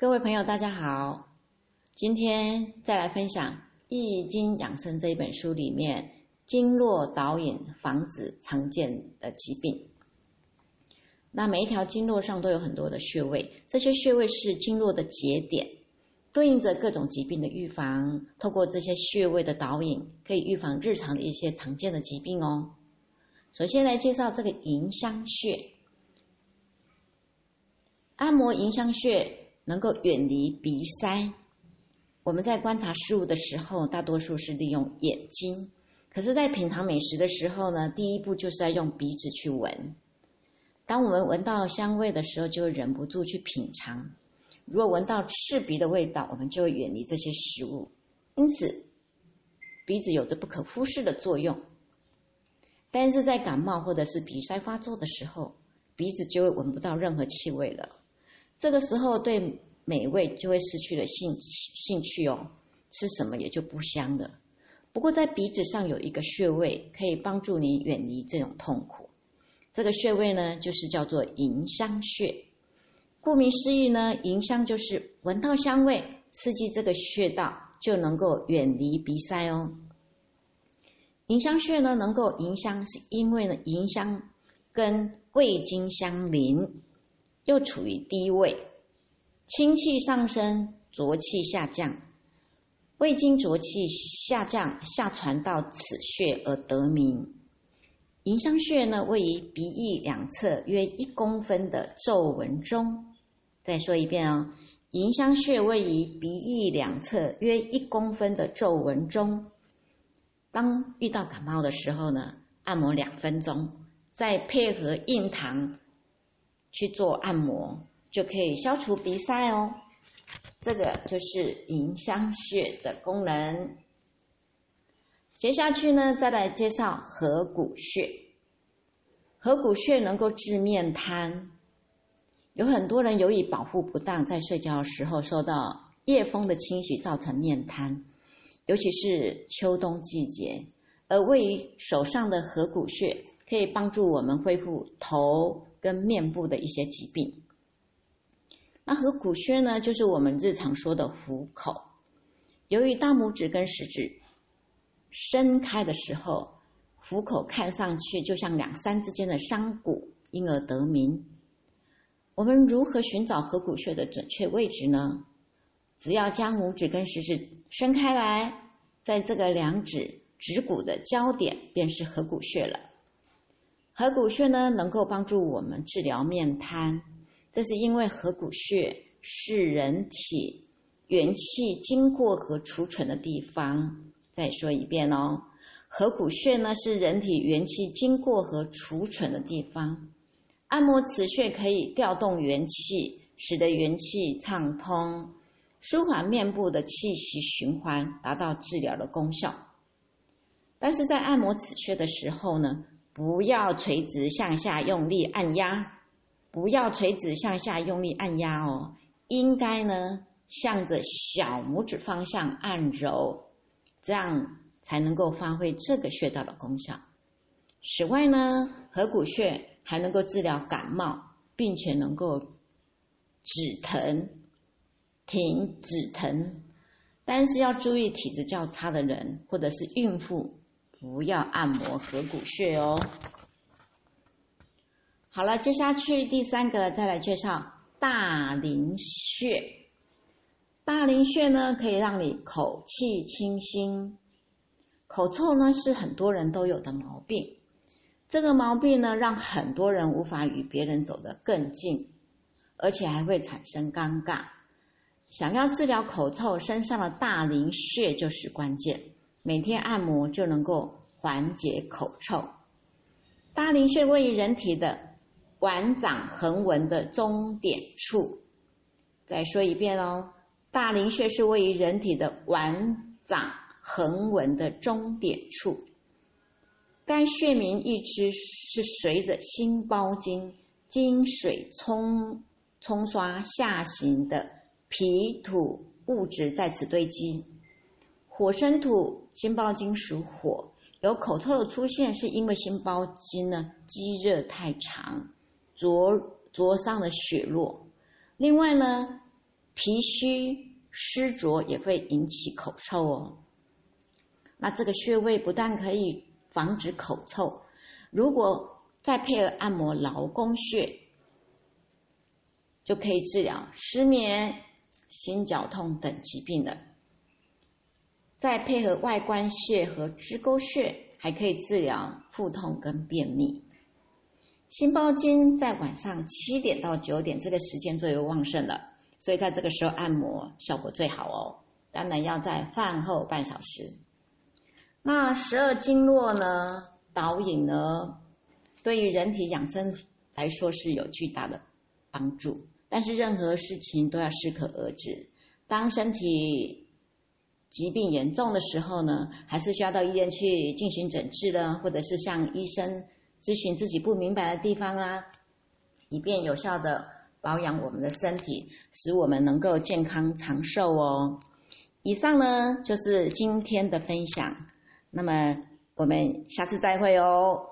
[0.00, 1.26] 各位朋友，大家好。
[1.96, 3.54] 今天再来分享
[3.88, 6.12] 《易经养生》这一本书里面
[6.46, 9.88] 经络导引防止常见的疾病。
[11.32, 15.66] 那每一条经络上都有很多的穴位，这些穴位是经络的节点，
[16.32, 18.24] 对应着各种疾病的预防。
[18.38, 22.70] 透过这些穴位的导引，可以预防日常的一些常见的疾病哦。
[23.52, 25.70] 首先来介绍这个迎香穴，
[28.14, 29.37] 按摩迎香穴。
[29.68, 31.30] 能够远离鼻塞。
[32.22, 35.68] 我们在观察事物的时候，大多数是利用眼睛；
[36.10, 39.94] 可是，在品尝美食的时候呢，第一步就是要用鼻子去闻。
[40.86, 44.10] 当我们闻到香味的时候，就会忍不住去品尝。
[44.64, 47.90] 如果闻到刺鼻的味道，我们就会远离这些食物。
[48.36, 48.86] 因此，
[49.84, 51.60] 鼻子有着不可忽视的作用。
[52.90, 55.54] 但是在感冒或者是鼻塞发作的时候，
[55.94, 57.90] 鼻子就会闻不到任何气味了。
[58.58, 62.48] 这个时候，对美味就会失去了兴兴趣哦，
[62.90, 64.30] 吃什么也就不香了。
[64.92, 69.08] 不过，在鼻子上有一个穴位，可以帮助你远离这种痛苦。
[69.72, 72.44] 这个穴位呢，就是叫做迎香穴。
[73.20, 79.72] 顾名思义呢，迎香就是闻到香味，刺激这个穴道，就能够远离鼻塞哦。
[81.28, 84.22] 迎香穴呢，能够迎香，是因为呢，迎香
[84.72, 86.82] 跟胃经相邻。
[87.48, 88.58] 又处于低位，
[89.46, 91.96] 清气上升，浊气下降。
[92.98, 97.32] 胃经浊气下降，下传到此穴而得名。
[98.24, 103.06] 迎香穴呢，位于鼻翼两侧约一公分的皱纹中。
[103.62, 104.52] 再说一遍哦，
[104.90, 109.46] 迎香穴位于鼻翼两侧约一公分的皱纹中。
[110.50, 113.70] 当遇到感冒的时候呢，按摩两分钟，
[114.10, 115.78] 再配合硬糖。
[116.70, 119.74] 去做按摩就可以消除鼻塞哦，
[120.60, 123.76] 这个就是迎香穴的功能。
[125.36, 128.10] 接下去呢，再来介绍合谷穴。
[129.38, 131.50] 合谷穴能够治面瘫，
[132.54, 138.04] 有很多人由于保护不当，在睡觉的时候受到夜风的侵袭，造成面瘫，
[138.66, 140.66] 尤其是秋冬季节。
[141.06, 145.67] 而位于手上的合谷穴，可以帮助我们恢复头。
[145.80, 147.42] 跟面部的一些疾病，
[148.84, 151.82] 那合谷穴呢，就是我们日常说的虎口。
[152.68, 154.12] 由于大拇指跟食指
[155.10, 156.54] 伸开的时候，
[156.96, 161.24] 虎口看上去就像两山之间的山谷，因而得名。
[162.34, 165.24] 我们如何寻找合谷穴的准确位置呢？
[165.98, 168.70] 只要将拇指跟食指伸开来，
[169.02, 172.78] 在这个两指指骨的交点，便是合谷穴了。
[173.98, 177.02] 合谷穴呢，能够帮助我们治疗面瘫，
[177.50, 180.68] 这是因为合谷穴是人体
[181.08, 184.04] 元气经过和储存的地方。
[184.32, 185.42] 再说一遍哦，
[185.88, 190.08] 合谷穴呢是人体元气经过和储存的地方。
[190.68, 195.28] 按摩此穴可以调动元气，使得元气畅通，
[195.80, 199.52] 舒缓面部的气息循环，达到治疗的功效。
[200.78, 202.84] 但是在按摩此穴的时候呢？
[203.18, 205.98] 不要垂直向下用力按压，
[206.52, 208.94] 不要垂直向下用力按压哦，
[209.26, 213.46] 应该呢向着小拇指方向按揉，
[214.02, 217.00] 这样才能够发挥这个穴道的功效。
[217.82, 221.18] 此外呢，合谷穴还能够治疗感冒，
[221.56, 222.38] 并且能够
[223.42, 224.28] 止疼、
[225.26, 226.62] 停止疼，
[227.24, 230.57] 但是要注意体质较差的人或者是孕妇。
[231.00, 232.98] 不要按摩合谷穴哦。
[235.30, 237.64] 好了，接下去第三个再来介绍
[238.00, 239.62] 大陵穴。
[240.84, 244.18] 大陵穴呢，可以让你口气清新。
[245.06, 247.56] 口臭呢，是很多人都有的毛病。
[248.28, 252.10] 这个毛病呢，让很多人无法与别人走得更近，
[252.76, 254.46] 而且还会产生尴尬。
[255.28, 259.00] 想要治疗口臭，身上的大陵穴就是关键。
[259.42, 262.48] 每天按摩就能够缓解口臭。
[263.52, 264.98] 大陵穴位于人体的
[265.58, 268.38] 腕掌横纹的中点处。
[269.24, 270.30] 再说一遍哦，
[270.70, 273.50] 大陵穴是位于人体的腕掌
[273.82, 275.84] 横纹的中点处。
[277.04, 280.54] 该穴名一支是随着心包经
[280.88, 282.44] 经水冲
[282.80, 284.48] 冲刷下行的
[284.88, 287.44] 皮土物质在此堆积。
[288.28, 295.28] 火生土，心包经属火，有口臭的出现，是因为心包经呢积热太长，
[295.76, 297.86] 灼灼伤了血络。
[298.36, 299.20] 另外呢，
[299.74, 303.38] 脾虚湿浊也会引起口臭哦。
[304.56, 307.62] 那这个穴位不但可以防止口臭，
[308.10, 310.98] 如果再配合按摩劳宫穴，
[312.82, 314.52] 就可以治疗失眠、
[315.08, 316.76] 心绞痛等疾病了。
[318.38, 323.64] 再配合外关穴和支沟穴，还可以治疗腹痛跟便秘。
[324.68, 328.80] 心包经在晚上七点到九点这个时间最为旺盛了，
[329.18, 331.58] 所以在这个时候按摩效果最好哦。
[331.90, 333.92] 当然要在饭后半小时。
[335.02, 338.20] 那十二经络呢，导引呢，
[338.84, 339.92] 对于人体养生
[340.34, 341.60] 来说是有巨大的
[342.12, 342.66] 帮助。
[342.88, 345.28] 但是任何事情都要适可而止。
[345.66, 346.86] 当身体
[347.70, 353.04] 疾病严重的时候呢，还是需要到医院去进行诊治的，或者是向医生
[353.42, 355.22] 咨询自己不明白的地方啊，
[356.08, 357.06] 以便有效的
[357.40, 361.38] 保养我们的身体，使我们能够健康长寿哦。
[362.02, 364.56] 以上呢就是今天的分享，
[365.10, 365.56] 那么
[365.94, 367.67] 我们下次再会哦。